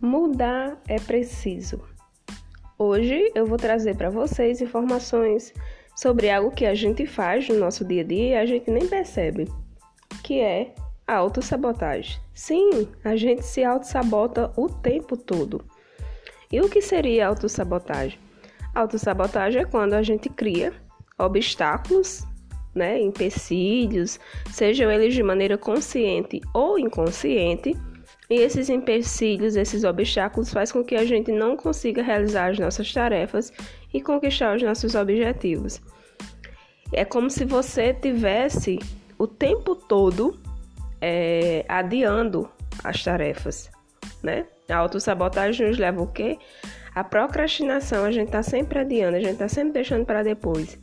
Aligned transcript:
Mudar 0.00 0.80
é 0.88 0.98
preciso. 0.98 1.82
Hoje 2.78 3.30
eu 3.34 3.44
vou 3.44 3.58
trazer 3.58 3.94
para 3.96 4.08
vocês 4.08 4.62
informações 4.62 5.52
sobre 5.94 6.30
algo 6.30 6.50
que 6.50 6.64
a 6.64 6.74
gente 6.74 7.04
faz 7.04 7.46
no 7.50 7.58
nosso 7.58 7.84
dia 7.84 8.00
a 8.00 8.04
dia 8.04 8.28
e 8.28 8.34
a 8.34 8.46
gente 8.46 8.70
nem 8.70 8.86
percebe, 8.86 9.46
que 10.24 10.40
é 10.40 10.74
a 11.06 11.16
autossabotagem. 11.16 12.18
Sim, 12.32 12.88
a 13.04 13.14
gente 13.14 13.42
se 13.42 13.62
autossabota 13.62 14.50
o 14.56 14.70
tempo 14.70 15.18
todo. 15.18 15.62
E 16.50 16.62
o 16.62 16.70
que 16.70 16.80
seria 16.80 17.28
autossabotagem? 17.28 18.18
Autossabotagem 18.74 19.60
é 19.60 19.66
quando 19.66 19.92
a 19.92 20.02
gente 20.02 20.30
cria 20.30 20.72
obstáculos, 21.18 22.24
né, 22.74 22.98
empecilhos, 22.98 24.18
sejam 24.50 24.90
eles 24.90 25.12
de 25.12 25.22
maneira 25.22 25.58
consciente 25.58 26.40
ou 26.54 26.78
inconsciente, 26.78 27.76
e 28.30 28.34
esses 28.36 28.70
empecilhos, 28.70 29.56
esses 29.56 29.82
obstáculos 29.82 30.52
faz 30.52 30.70
com 30.70 30.84
que 30.84 30.94
a 30.94 31.04
gente 31.04 31.32
não 31.32 31.56
consiga 31.56 32.00
realizar 32.00 32.52
as 32.52 32.58
nossas 32.60 32.92
tarefas 32.92 33.52
e 33.92 34.00
conquistar 34.00 34.54
os 34.54 34.62
nossos 34.62 34.94
objetivos. 34.94 35.82
É 36.92 37.04
como 37.04 37.28
se 37.28 37.44
você 37.44 37.92
tivesse 37.92 38.78
o 39.18 39.26
tempo 39.26 39.74
todo 39.74 40.38
é, 41.00 41.64
adiando 41.68 42.48
as 42.84 43.02
tarefas, 43.02 43.68
né? 44.22 44.46
A 44.68 44.76
autossabotagem 44.76 45.66
nos 45.66 45.78
leva 45.78 46.00
o 46.00 46.06
quê? 46.06 46.38
A 46.94 47.02
procrastinação, 47.02 48.04
a 48.04 48.12
gente 48.12 48.26
está 48.26 48.44
sempre 48.44 48.78
adiando, 48.78 49.16
a 49.16 49.20
gente 49.20 49.32
está 49.32 49.48
sempre 49.48 49.72
deixando 49.72 50.06
para 50.06 50.22
depois. 50.22 50.78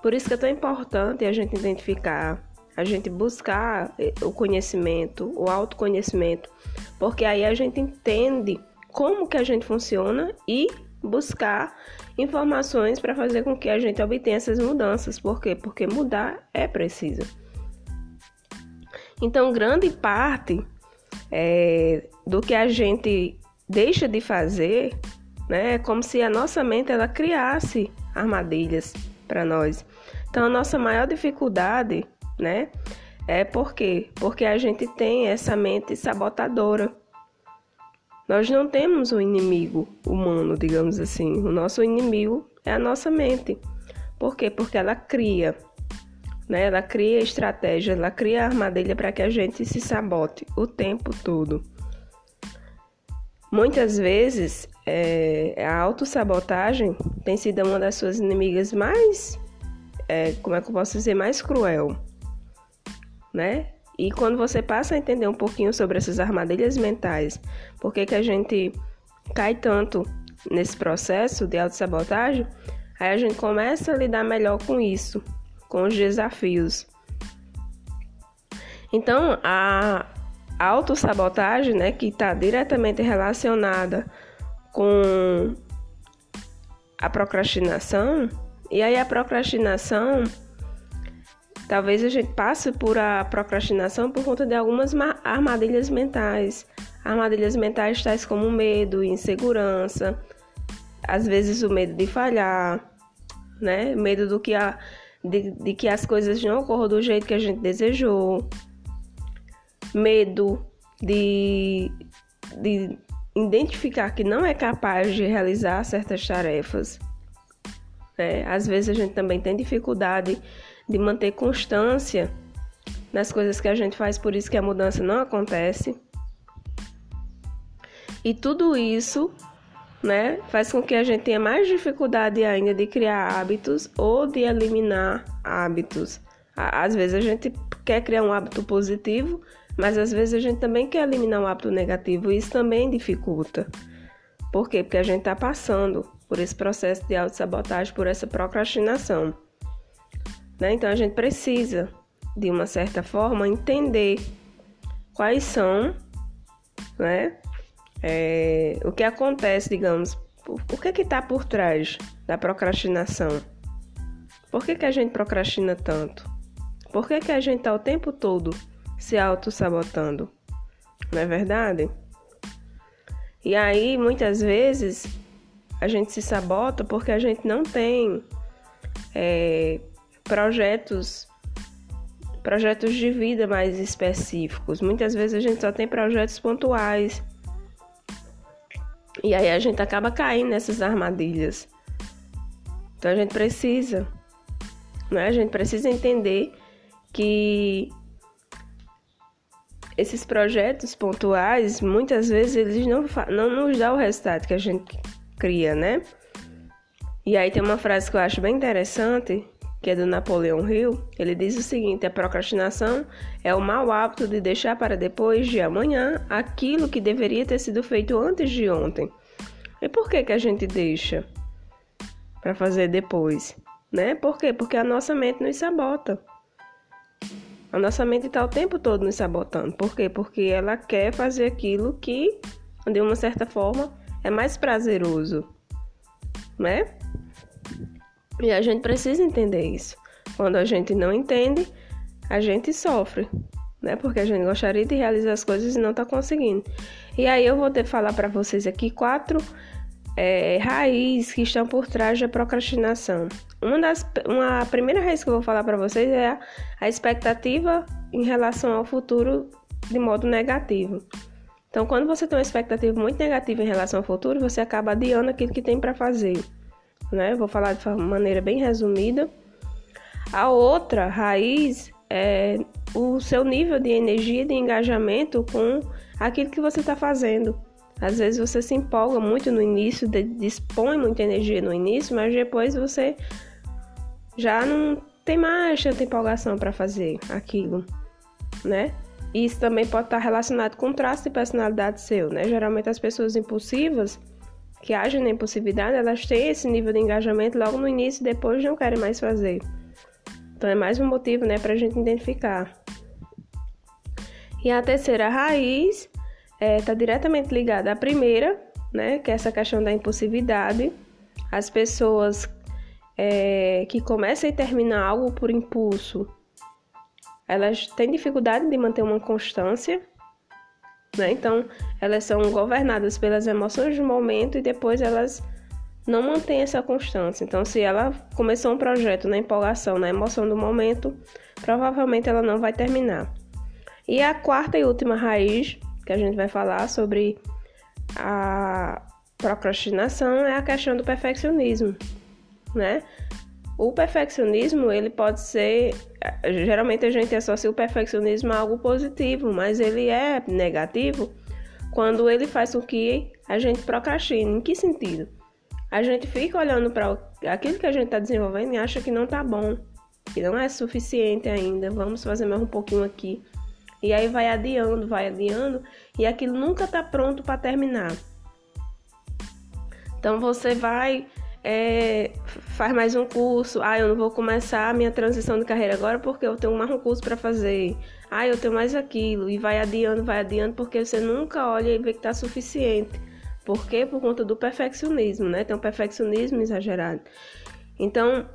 Por 0.00 0.14
isso 0.14 0.28
que 0.28 0.34
é 0.34 0.36
tão 0.36 0.48
importante 0.48 1.24
a 1.24 1.32
gente 1.32 1.56
identificar 1.56 2.40
a 2.80 2.84
gente 2.84 3.08
buscar 3.08 3.94
eh, 3.98 4.12
o 4.22 4.32
conhecimento, 4.32 5.32
o 5.36 5.48
autoconhecimento, 5.48 6.50
porque 6.98 7.24
aí 7.24 7.44
a 7.44 7.54
gente 7.54 7.80
entende 7.80 8.58
como 8.88 9.26
que 9.26 9.36
a 9.36 9.44
gente 9.44 9.64
funciona 9.64 10.34
e 10.48 10.66
buscar 11.02 11.74
informações 12.18 12.98
para 12.98 13.14
fazer 13.14 13.42
com 13.42 13.56
que 13.56 13.68
a 13.68 13.78
gente 13.78 14.02
obtenha 14.02 14.36
essas 14.36 14.58
mudanças. 14.58 15.18
Por 15.18 15.40
quê? 15.40 15.54
Porque 15.54 15.86
mudar 15.86 16.48
é 16.52 16.66
preciso. 16.66 17.22
Então, 19.22 19.52
grande 19.52 19.90
parte 19.90 20.64
é, 21.30 22.08
do 22.26 22.40
que 22.40 22.54
a 22.54 22.68
gente 22.68 23.38
deixa 23.68 24.08
de 24.08 24.20
fazer, 24.20 24.98
né, 25.48 25.74
é 25.74 25.78
como 25.78 26.02
se 26.02 26.22
a 26.22 26.30
nossa 26.30 26.64
mente 26.64 26.90
ela 26.90 27.06
criasse 27.06 27.90
armadilhas 28.14 28.94
para 29.28 29.44
nós. 29.44 29.84
Então, 30.28 30.46
a 30.46 30.48
nossa 30.48 30.78
maior 30.78 31.06
dificuldade 31.06 32.04
né? 32.40 32.68
É 33.28 33.44
por 33.44 33.74
quê? 33.74 34.10
Porque 34.16 34.44
a 34.44 34.58
gente 34.58 34.86
tem 34.88 35.28
essa 35.28 35.54
mente 35.54 35.94
sabotadora. 35.94 36.92
Nós 38.28 38.50
não 38.50 38.66
temos 38.68 39.12
um 39.12 39.20
inimigo 39.20 39.88
humano, 40.06 40.58
digamos 40.58 40.98
assim. 40.98 41.34
O 41.34 41.52
nosso 41.52 41.82
inimigo 41.82 42.50
é 42.64 42.72
a 42.72 42.78
nossa 42.78 43.10
mente. 43.10 43.56
Por 44.18 44.36
quê? 44.36 44.50
Porque 44.50 44.76
ela 44.76 44.94
cria, 44.96 45.56
né? 46.48 46.64
Ela 46.64 46.82
cria 46.82 47.20
estratégia, 47.20 47.92
ela 47.92 48.10
cria 48.10 48.44
armadilha 48.44 48.96
para 48.96 49.12
que 49.12 49.22
a 49.22 49.30
gente 49.30 49.64
se 49.64 49.80
sabote 49.80 50.44
o 50.56 50.66
tempo 50.66 51.10
todo. 51.22 51.62
Muitas 53.52 53.96
vezes 53.96 54.68
é, 54.86 55.54
a 55.64 55.76
autossabotagem 55.78 56.96
tem 57.24 57.36
sido 57.36 57.64
uma 57.64 57.78
das 57.78 57.96
suas 57.96 58.18
inimigas 58.18 58.72
mais, 58.72 59.38
é, 60.08 60.32
como 60.42 60.54
é 60.56 60.60
que 60.60 60.68
eu 60.68 60.72
posso 60.72 60.98
dizer, 60.98 61.14
mais 61.14 61.42
cruel 61.42 61.96
né? 63.32 63.66
E 63.98 64.10
quando 64.10 64.36
você 64.36 64.62
passa 64.62 64.94
a 64.94 64.98
entender 64.98 65.28
um 65.28 65.34
pouquinho 65.34 65.72
sobre 65.74 65.98
essas 65.98 66.18
armadilhas 66.18 66.76
mentais, 66.76 67.38
por 67.80 67.92
que, 67.92 68.06
que 68.06 68.14
a 68.14 68.22
gente 68.22 68.72
cai 69.34 69.54
tanto 69.54 70.04
nesse 70.50 70.76
processo 70.76 71.46
de 71.46 71.58
autossabotagem, 71.58 72.46
aí 72.98 73.12
a 73.12 73.18
gente 73.18 73.34
começa 73.34 73.92
a 73.92 73.96
lidar 73.96 74.24
melhor 74.24 74.58
com 74.64 74.80
isso, 74.80 75.22
com 75.68 75.82
os 75.82 75.94
desafios. 75.94 76.86
Então, 78.92 79.38
a 79.44 80.06
autossabotagem, 80.58 81.74
né, 81.74 81.92
que 81.92 82.08
está 82.08 82.34
diretamente 82.34 83.02
relacionada 83.02 84.06
com 84.72 85.54
a 87.00 87.08
procrastinação, 87.10 88.28
e 88.70 88.82
aí 88.82 88.96
a 88.96 89.04
procrastinação 89.04 90.24
Talvez 91.70 92.02
a 92.02 92.08
gente 92.08 92.32
passe 92.32 92.72
por 92.72 92.98
a 92.98 93.24
procrastinação 93.24 94.10
por 94.10 94.24
conta 94.24 94.44
de 94.44 94.56
algumas 94.56 94.92
armadilhas 95.22 95.88
mentais. 95.88 96.66
Armadilhas 97.04 97.54
mentais 97.54 98.02
tais 98.02 98.26
como 98.26 98.50
medo, 98.50 99.04
insegurança, 99.04 100.20
às 101.06 101.28
vezes 101.28 101.62
o 101.62 101.70
medo 101.70 101.94
de 101.94 102.08
falhar, 102.08 102.92
né? 103.60 103.94
Medo 103.94 104.26
do 104.26 104.40
que 104.40 104.52
a, 104.52 104.80
de, 105.24 105.52
de 105.52 105.74
que 105.74 105.86
as 105.86 106.04
coisas 106.04 106.42
não 106.42 106.58
ocorram 106.58 106.88
do 106.88 107.00
jeito 107.00 107.24
que 107.24 107.34
a 107.34 107.38
gente 107.38 107.60
desejou. 107.60 108.50
Medo 109.94 110.66
de, 111.00 111.88
de 112.60 112.98
identificar 113.36 114.10
que 114.10 114.24
não 114.24 114.44
é 114.44 114.54
capaz 114.54 115.14
de 115.14 115.24
realizar 115.24 115.84
certas 115.84 116.26
tarefas. 116.26 116.98
Né? 118.18 118.44
Às 118.44 118.66
vezes 118.66 118.88
a 118.88 119.00
gente 119.00 119.14
também 119.14 119.40
tem 119.40 119.54
dificuldade 119.54 120.36
de 120.90 120.98
manter 120.98 121.32
constância 121.32 122.30
nas 123.12 123.32
coisas 123.32 123.60
que 123.60 123.68
a 123.68 123.74
gente 123.74 123.96
faz, 123.96 124.18
por 124.18 124.34
isso 124.34 124.50
que 124.50 124.56
a 124.56 124.62
mudança 124.62 125.02
não 125.02 125.20
acontece. 125.20 125.96
E 128.24 128.34
tudo 128.34 128.76
isso, 128.76 129.30
né, 130.02 130.38
faz 130.48 130.70
com 130.72 130.82
que 130.82 130.94
a 130.94 131.04
gente 131.04 131.22
tenha 131.22 131.40
mais 131.40 131.68
dificuldade 131.68 132.44
ainda 132.44 132.74
de 132.74 132.86
criar 132.86 133.40
hábitos 133.40 133.88
ou 133.96 134.26
de 134.26 134.40
eliminar 134.40 135.24
hábitos. 135.42 136.20
Às 136.56 136.94
vezes 136.94 137.14
a 137.14 137.20
gente 137.20 137.52
quer 137.84 138.02
criar 138.02 138.22
um 138.22 138.32
hábito 138.32 138.62
positivo, 138.62 139.40
mas 139.78 139.96
às 139.96 140.12
vezes 140.12 140.34
a 140.34 140.40
gente 140.40 140.58
também 140.58 140.88
quer 140.88 141.04
eliminar 141.04 141.40
um 141.40 141.46
hábito 141.46 141.70
negativo 141.70 142.30
e 142.30 142.36
isso 142.36 142.50
também 142.50 142.90
dificulta. 142.90 143.66
Por 144.52 144.68
quê? 144.68 144.82
Porque 144.82 144.98
a 144.98 145.02
gente 145.02 145.20
está 145.20 145.34
passando 145.34 146.06
por 146.28 146.38
esse 146.38 146.54
processo 146.54 147.06
de 147.06 147.16
autossabotagem, 147.16 147.94
por 147.94 148.06
essa 148.06 148.26
procrastinação. 148.26 149.34
Né? 150.60 150.74
Então 150.74 150.90
a 150.90 150.94
gente 150.94 151.14
precisa, 151.14 151.88
de 152.36 152.50
uma 152.50 152.66
certa 152.66 153.02
forma, 153.02 153.48
entender 153.48 154.20
quais 155.14 155.42
são, 155.42 155.96
né? 156.98 157.38
É, 158.02 158.78
o 158.84 158.92
que 158.92 159.02
acontece, 159.02 159.70
digamos, 159.70 160.18
o 160.46 160.76
que 160.76 160.88
está 161.02 161.20
por 161.20 161.44
trás 161.44 161.98
da 162.26 162.38
procrastinação? 162.38 163.40
Por 164.50 164.64
que, 164.64 164.74
que 164.74 164.84
a 164.84 164.90
gente 164.90 165.12
procrastina 165.12 165.76
tanto? 165.76 166.28
Por 166.92 167.06
que, 167.06 167.20
que 167.20 167.32
a 167.32 167.40
gente 167.40 167.58
está 167.58 167.72
o 167.72 167.78
tempo 167.78 168.12
todo 168.12 168.50
se 168.98 169.16
auto-sabotando? 169.16 170.30
Não 171.12 171.20
é 171.20 171.26
verdade? 171.26 171.88
E 173.44 173.54
aí, 173.54 173.96
muitas 173.96 174.40
vezes, 174.40 175.06
a 175.80 175.88
gente 175.88 176.12
se 176.12 176.20
sabota 176.20 176.84
porque 176.84 177.12
a 177.12 177.18
gente 177.18 177.46
não 177.46 177.62
tem 177.62 178.24
é, 179.14 179.80
projetos 180.30 181.28
projetos 182.40 182.94
de 182.94 183.10
vida 183.10 183.48
mais 183.48 183.80
específicos. 183.80 184.80
Muitas 184.80 185.12
vezes 185.12 185.34
a 185.34 185.40
gente 185.40 185.60
só 185.60 185.72
tem 185.72 185.88
projetos 185.88 186.38
pontuais. 186.38 187.20
E 189.24 189.34
aí 189.34 189.50
a 189.50 189.58
gente 189.58 189.82
acaba 189.82 190.10
caindo 190.10 190.50
nessas 190.50 190.80
armadilhas. 190.80 191.68
Então 192.96 193.10
a 193.10 193.14
gente 193.16 193.32
precisa, 193.32 194.06
né? 195.10 195.26
A 195.26 195.32
gente 195.32 195.50
precisa 195.50 195.90
entender 195.90 196.52
que 197.12 197.90
esses 199.98 200.24
projetos 200.24 200.94
pontuais, 200.94 201.80
muitas 201.80 202.28
vezes 202.28 202.54
eles 202.54 202.86
não, 202.86 203.04
não 203.28 203.66
nos 203.66 203.76
dão 203.76 203.96
o 203.96 203.98
resultado 203.98 204.46
que 204.46 204.54
a 204.54 204.58
gente 204.58 204.96
cria, 205.38 205.74
né? 205.74 206.00
E 207.26 207.36
aí 207.36 207.50
tem 207.50 207.60
uma 207.60 207.76
frase 207.76 208.10
que 208.10 208.16
eu 208.16 208.20
acho 208.20 208.40
bem 208.40 208.54
interessante, 208.54 209.44
que 209.82 209.90
é 209.90 209.96
do 209.96 210.06
Napoleão 210.06 210.68
Hill, 210.68 211.00
ele 211.18 211.34
diz 211.34 211.56
o 211.56 211.62
seguinte: 211.62 212.06
a 212.06 212.10
procrastinação 212.10 213.06
é 213.42 213.54
o 213.54 213.60
mau 213.60 213.90
hábito 213.90 214.28
de 214.28 214.40
deixar 214.40 214.76
para 214.76 214.96
depois 214.96 215.48
de 215.48 215.60
amanhã 215.60 216.24
aquilo 216.28 216.88
que 216.88 217.00
deveria 217.00 217.46
ter 217.46 217.58
sido 217.58 217.82
feito 217.82 218.18
antes 218.18 218.50
de 218.50 218.68
ontem. 218.68 219.10
E 219.80 219.88
por 219.88 220.08
que 220.08 220.22
que 220.22 220.32
a 220.32 220.38
gente 220.38 220.66
deixa 220.66 221.24
para 222.42 222.54
fazer 222.54 222.88
depois, 222.88 223.56
né? 223.90 224.14
Por 224.14 224.36
quê? 224.36 224.52
Porque 224.52 224.76
a 224.76 224.84
nossa 224.84 225.14
mente 225.14 225.42
nos 225.42 225.56
sabota. 225.56 226.20
A 227.72 227.78
nossa 227.78 228.04
mente 228.04 228.26
está 228.26 228.44
o 228.44 228.48
tempo 228.48 228.78
todo 228.78 229.04
nos 229.04 229.14
sabotando. 229.14 229.72
Por 229.72 229.94
quê? 229.94 230.08
Porque 230.08 230.42
ela 230.42 230.76
quer 230.76 231.12
fazer 231.12 231.46
aquilo 231.46 231.96
que, 232.00 232.38
de 232.90 233.00
uma 233.00 233.14
certa 233.14 233.46
forma, 233.46 233.92
é 234.24 234.30
mais 234.30 234.56
prazeroso, 234.56 235.48
né? 236.58 236.99
E 238.40 238.50
a 238.50 238.62
gente 238.62 238.80
precisa 238.80 239.22
entender 239.22 239.62
isso. 239.62 239.96
Quando 240.36 240.56
a 240.56 240.64
gente 240.64 240.94
não 240.94 241.12
entende, 241.12 241.66
a 242.28 242.40
gente 242.40 242.72
sofre, 242.72 243.28
né? 243.82 243.96
Porque 243.96 244.20
a 244.20 244.24
gente 244.24 244.44
gostaria 244.44 244.84
de 244.84 244.94
realizar 244.94 245.32
as 245.32 245.44
coisas 245.44 245.76
e 245.76 245.78
não 245.78 245.90
está 245.90 246.04
conseguindo. 246.04 246.64
E 247.18 247.26
aí 247.26 247.44
eu 247.44 247.56
vou 247.56 247.70
falar 247.84 248.12
para 248.12 248.28
vocês 248.28 248.66
aqui 248.66 248.90
quatro 248.90 249.38
é, 250.16 250.58
raízes 250.58 251.32
que 251.32 251.42
estão 251.42 251.66
por 251.66 251.86
trás 251.86 252.18
da 252.20 252.28
procrastinação. 252.28 253.28
Uma 253.62 253.78
das, 253.78 254.06
uma 254.26 254.64
primeira 254.66 255.00
raiz 255.00 255.22
que 255.22 255.30
eu 255.30 255.34
vou 255.34 255.42
falar 255.42 255.64
para 255.64 255.76
vocês 255.76 256.08
é 256.08 256.28
a, 256.28 256.40
a 256.80 256.88
expectativa 256.88 257.84
em 258.12 258.24
relação 258.24 258.72
ao 258.72 258.84
futuro 258.84 259.50
de 259.90 259.98
modo 259.98 260.26
negativo. 260.26 261.02
Então, 261.68 261.86
quando 261.86 262.06
você 262.06 262.26
tem 262.26 262.36
uma 262.36 262.42
expectativa 262.42 262.98
muito 262.98 263.18
negativa 263.18 263.62
em 263.62 263.66
relação 263.66 264.00
ao 264.00 264.04
futuro, 264.04 264.40
você 264.40 264.60
acaba 264.60 264.92
adiando 264.92 265.30
aquilo 265.30 265.52
que 265.52 265.62
tem 265.62 265.78
para 265.78 265.94
fazer. 265.94 266.38
Né? 267.12 267.34
vou 267.34 267.48
falar 267.48 267.72
de 267.72 267.88
maneira 267.88 268.40
bem 268.40 268.58
resumida. 268.58 269.28
A 270.32 270.48
outra 270.48 271.08
raiz 271.08 271.90
é 272.08 272.58
o 272.94 273.20
seu 273.20 273.44
nível 273.44 273.80
de 273.80 273.90
energia, 273.90 274.44
de 274.44 274.54
engajamento 274.54 275.44
com 275.50 275.80
aquilo 276.18 276.50
que 276.50 276.60
você 276.60 276.80
está 276.80 276.94
fazendo. 276.94 277.58
Às 278.00 278.18
vezes 278.18 278.40
você 278.40 278.62
se 278.62 278.74
empolga 278.74 279.20
muito 279.20 279.52
no 279.52 279.60
início, 279.60 280.08
dispõe 280.08 280.96
muita 280.96 281.22
energia 281.22 281.60
no 281.60 281.72
início, 281.72 282.16
mas 282.16 282.32
depois 282.32 282.74
você 282.74 283.16
já 284.36 284.64
não 284.64 285.02
tem 285.24 285.36
mais 285.36 285.82
tanta 285.82 286.02
empolgação 286.02 286.56
para 286.56 286.72
fazer 286.72 287.18
aquilo, 287.28 287.84
né? 288.64 288.94
Isso 289.34 289.60
também 289.60 289.86
pode 289.86 290.06
estar 290.06 290.18
relacionado 290.18 290.76
com 290.76 290.92
traço 290.92 291.24
de 291.24 291.30
personalidade 291.30 292.00
seu, 292.00 292.30
né? 292.30 292.44
Geralmente 292.44 292.88
as 292.88 292.98
pessoas 292.98 293.36
impulsivas 293.36 294.18
que 294.82 294.94
agem 294.94 295.22
na 295.22 295.30
impulsividade, 295.30 295.96
elas 295.96 296.24
têm 296.26 296.48
esse 296.48 296.68
nível 296.68 296.92
de 296.92 296.98
engajamento 296.98 297.58
logo 297.58 297.76
no 297.76 297.86
início 297.86 298.22
e 298.22 298.24
depois 298.24 298.62
não 298.64 298.76
querem 298.76 298.98
mais 298.98 299.20
fazer. 299.20 299.60
Então 300.56 300.68
é 300.68 300.74
mais 300.74 300.98
um 300.98 301.06
motivo, 301.06 301.44
né, 301.44 301.58
para 301.58 301.72
a 301.74 301.76
gente 301.76 301.98
identificar. 301.98 302.72
E 304.64 304.70
a 304.70 304.82
terceira 304.82 305.28
raiz 305.28 306.02
está 306.02 306.64
é, 306.64 306.82
tá 306.82 306.94
diretamente 306.94 307.52
ligada 307.52 307.92
à 307.92 307.96
primeira, 307.96 308.60
né, 308.92 309.18
que 309.18 309.30
é 309.30 309.34
essa 309.34 309.50
questão 309.50 309.82
da 309.82 309.92
impulsividade. 309.92 310.92
As 311.50 311.70
pessoas 311.70 312.48
é, 313.16 313.86
que 313.88 314.00
começam 314.00 314.48
e 314.48 314.52
terminam 314.52 315.02
algo 315.02 315.32
por 315.32 315.50
impulso, 315.50 316.28
elas 317.46 317.86
têm 317.88 318.10
dificuldade 318.10 318.70
de 318.70 318.78
manter 318.78 319.02
uma 319.02 319.18
constância, 319.18 320.00
né? 321.16 321.32
Então, 321.32 321.64
elas 322.00 322.24
são 322.24 322.50
governadas 322.50 323.18
pelas 323.18 323.46
emoções 323.46 323.96
do 323.96 324.04
momento 324.04 324.58
e 324.58 324.62
depois 324.62 325.00
elas 325.00 325.42
não 326.06 326.22
mantêm 326.22 326.62
essa 326.62 326.82
constância. 326.82 327.44
Então, 327.44 327.64
se 327.64 327.80
ela 327.80 328.12
começou 328.34 328.72
um 328.72 328.78
projeto 328.78 329.28
na 329.28 329.36
empolgação, 329.36 329.98
na 329.98 330.08
emoção 330.08 330.48
do 330.48 330.56
momento, 330.56 331.16
provavelmente 331.60 332.28
ela 332.28 332.42
não 332.42 332.58
vai 332.58 332.72
terminar. 332.72 333.32
E 334.08 334.20
a 334.20 334.34
quarta 334.34 334.78
e 334.78 334.84
última 334.84 335.14
raiz 335.14 335.78
que 336.04 336.12
a 336.12 336.16
gente 336.16 336.34
vai 336.34 336.48
falar 336.48 336.88
sobre 336.88 337.38
a 338.16 339.02
procrastinação 339.38 340.44
é 340.44 340.56
a 340.56 340.62
questão 340.62 340.96
do 340.96 341.04
perfeccionismo, 341.04 341.94
né? 342.74 343.02
O 343.80 343.92
perfeccionismo, 343.92 344.92
ele 344.92 345.08
pode 345.08 345.40
ser, 345.40 345.94
geralmente 346.44 347.06
a 347.06 347.10
gente 347.10 347.34
associa 347.34 347.70
o 347.70 347.72
perfeccionismo 347.72 348.52
a 348.52 348.58
algo 348.58 348.78
positivo, 348.78 349.50
mas 349.54 349.80
ele 349.80 350.10
é 350.10 350.44
negativo 350.46 351.32
quando 351.90 352.28
ele 352.28 352.46
faz 352.46 352.74
com 352.74 352.82
que 352.82 353.32
a 353.48 353.58
gente 353.58 353.80
procrastine. 353.80 354.58
Em 354.58 354.60
que 354.60 354.74
sentido? 354.74 355.26
A 355.90 356.02
gente 356.02 356.26
fica 356.26 356.58
olhando 356.58 356.90
para 356.90 357.16
aquilo 357.46 357.78
que 357.78 357.86
a 357.86 357.90
gente 357.90 358.04
está 358.04 358.18
desenvolvendo 358.18 358.74
e 358.74 358.76
acha 358.76 359.00
que 359.00 359.10
não 359.10 359.24
está 359.24 359.42
bom, 359.42 359.78
que 360.34 360.42
não 360.42 360.58
é 360.58 360.68
suficiente 360.68 361.48
ainda, 361.48 361.90
vamos 361.90 362.22
fazer 362.22 362.44
mais 362.44 362.60
um 362.60 362.66
pouquinho 362.66 363.02
aqui. 363.02 363.42
E 364.02 364.12
aí 364.12 364.28
vai 364.28 364.46
adiando, 364.46 365.08
vai 365.08 365.28
adiando, 365.28 365.82
e 366.18 366.26
aquilo 366.26 366.52
nunca 366.52 366.84
está 366.84 367.02
pronto 367.02 367.42
para 367.42 367.56
terminar. 367.56 368.12
Então 370.18 370.38
você 370.38 370.74
vai 370.74 371.26
é, 371.62 372.32
faz 372.44 372.92
mais 372.92 373.14
um 373.14 373.26
curso. 373.26 373.82
Ah, 373.82 373.98
eu 373.98 374.08
não 374.08 374.16
vou 374.16 374.30
começar 374.30 374.88
a 374.88 374.92
minha 374.92 375.10
transição 375.10 375.58
de 375.58 375.64
carreira 375.64 375.94
agora 375.94 376.18
porque 376.18 376.46
eu 376.46 376.56
tenho 376.56 376.74
mais 376.76 376.90
um 376.90 376.98
curso 376.98 377.22
para 377.22 377.36
fazer. 377.36 377.96
Ah, 378.30 378.46
eu 378.46 378.56
tenho 378.56 378.72
mais 378.72 378.94
aquilo. 378.94 379.50
E 379.50 379.58
vai 379.58 379.78
adiando, 379.78 380.24
vai 380.24 380.40
adiando, 380.40 380.74
porque 380.74 381.04
você 381.04 381.20
nunca 381.20 381.68
olha 381.68 381.90
e 381.90 381.98
vê 381.98 382.12
que 382.12 382.18
está 382.18 382.32
suficiente. 382.32 383.20
Por 383.64 383.86
quê? 383.86 384.06
Por 384.06 384.20
conta 384.20 384.44
do 384.44 384.56
perfeccionismo, 384.56 385.48
né? 385.48 385.64
Tem 385.64 385.76
um 385.76 385.80
perfeccionismo 385.80 386.60
exagerado. 386.62 387.20
Então, 387.98 388.48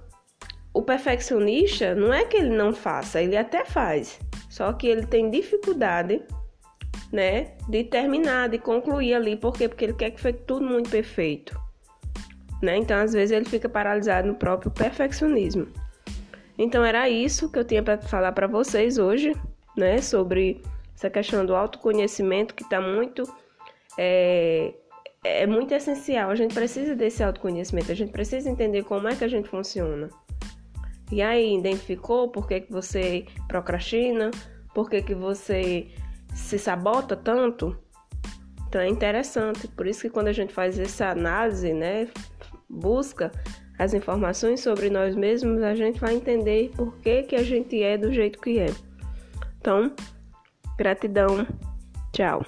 o 0.73 0.81
perfeccionista 0.81 1.93
não 1.93 2.11
é 2.11 2.25
que 2.25 2.37
ele 2.37 2.49
não 2.49 2.73
faça, 2.73 3.21
ele 3.21 3.37
até 3.37 3.63
faz. 3.63 4.19
Só 4.49 4.73
que 4.73 4.87
ele 4.87 5.05
tem 5.05 5.29
dificuldade, 5.29 6.23
né, 7.11 7.55
de 7.69 7.83
terminar, 7.83 8.49
de 8.49 8.57
concluir 8.57 9.13
ali. 9.13 9.37
Por 9.37 9.53
quê? 9.53 9.69
Porque 9.69 9.85
ele 9.85 9.93
quer 9.93 10.11
que 10.11 10.19
fique 10.19 10.39
tudo 10.39 10.65
muito 10.65 10.89
perfeito 10.89 11.65
né? 12.65 12.77
Então, 12.77 12.97
às 12.97 13.13
vezes, 13.13 13.31
ele 13.31 13.45
fica 13.45 13.69
paralisado 13.69 14.27
no 14.27 14.35
próprio 14.35 14.71
perfeccionismo. 14.71 15.67
Então, 16.57 16.83
era 16.83 17.09
isso 17.09 17.51
que 17.51 17.59
eu 17.59 17.63
tinha 17.63 17.83
para 17.83 17.97
falar 17.97 18.31
para 18.31 18.47
vocês 18.47 18.97
hoje, 18.97 19.33
né? 19.77 20.01
Sobre 20.01 20.61
essa 20.95 21.09
questão 21.09 21.45
do 21.45 21.55
autoconhecimento 21.55 22.55
que 22.55 22.63
está 22.63 22.81
muito. 22.81 23.23
É, 23.97 24.73
é 25.23 25.47
muito 25.47 25.73
essencial. 25.73 26.29
A 26.29 26.35
gente 26.35 26.53
precisa 26.53 26.95
desse 26.95 27.23
autoconhecimento, 27.23 27.91
a 27.91 27.95
gente 27.95 28.11
precisa 28.11 28.49
entender 28.49 28.83
como 28.83 29.07
é 29.07 29.15
que 29.15 29.23
a 29.23 29.27
gente 29.27 29.47
funciona. 29.47 30.09
E 31.11 31.21
aí, 31.21 31.55
identificou 31.55 32.29
por 32.29 32.47
que, 32.47 32.61
que 32.61 32.71
você 32.71 33.25
procrastina, 33.47 34.31
por 34.73 34.89
que, 34.89 35.01
que 35.01 35.13
você 35.13 35.87
se 36.33 36.57
sabota 36.57 37.15
tanto? 37.15 37.77
Então 38.67 38.81
é 38.81 38.89
interessante. 38.89 39.67
Por 39.69 39.87
isso 39.87 40.01
que 40.01 40.09
quando 40.09 40.27
a 40.27 40.33
gente 40.33 40.53
faz 40.53 40.77
essa 40.77 41.07
análise, 41.07 41.73
né, 41.73 42.09
busca 42.69 43.31
as 43.77 43.93
informações 43.93 44.61
sobre 44.61 44.89
nós 44.89 45.15
mesmos, 45.15 45.61
a 45.61 45.75
gente 45.75 45.99
vai 45.99 46.15
entender 46.15 46.71
por 46.75 46.95
que, 46.97 47.23
que 47.23 47.35
a 47.35 47.43
gente 47.43 47.81
é 47.81 47.97
do 47.97 48.11
jeito 48.11 48.39
que 48.39 48.59
é. 48.59 48.67
Então, 49.59 49.93
gratidão. 50.77 51.45
Tchau. 52.13 52.45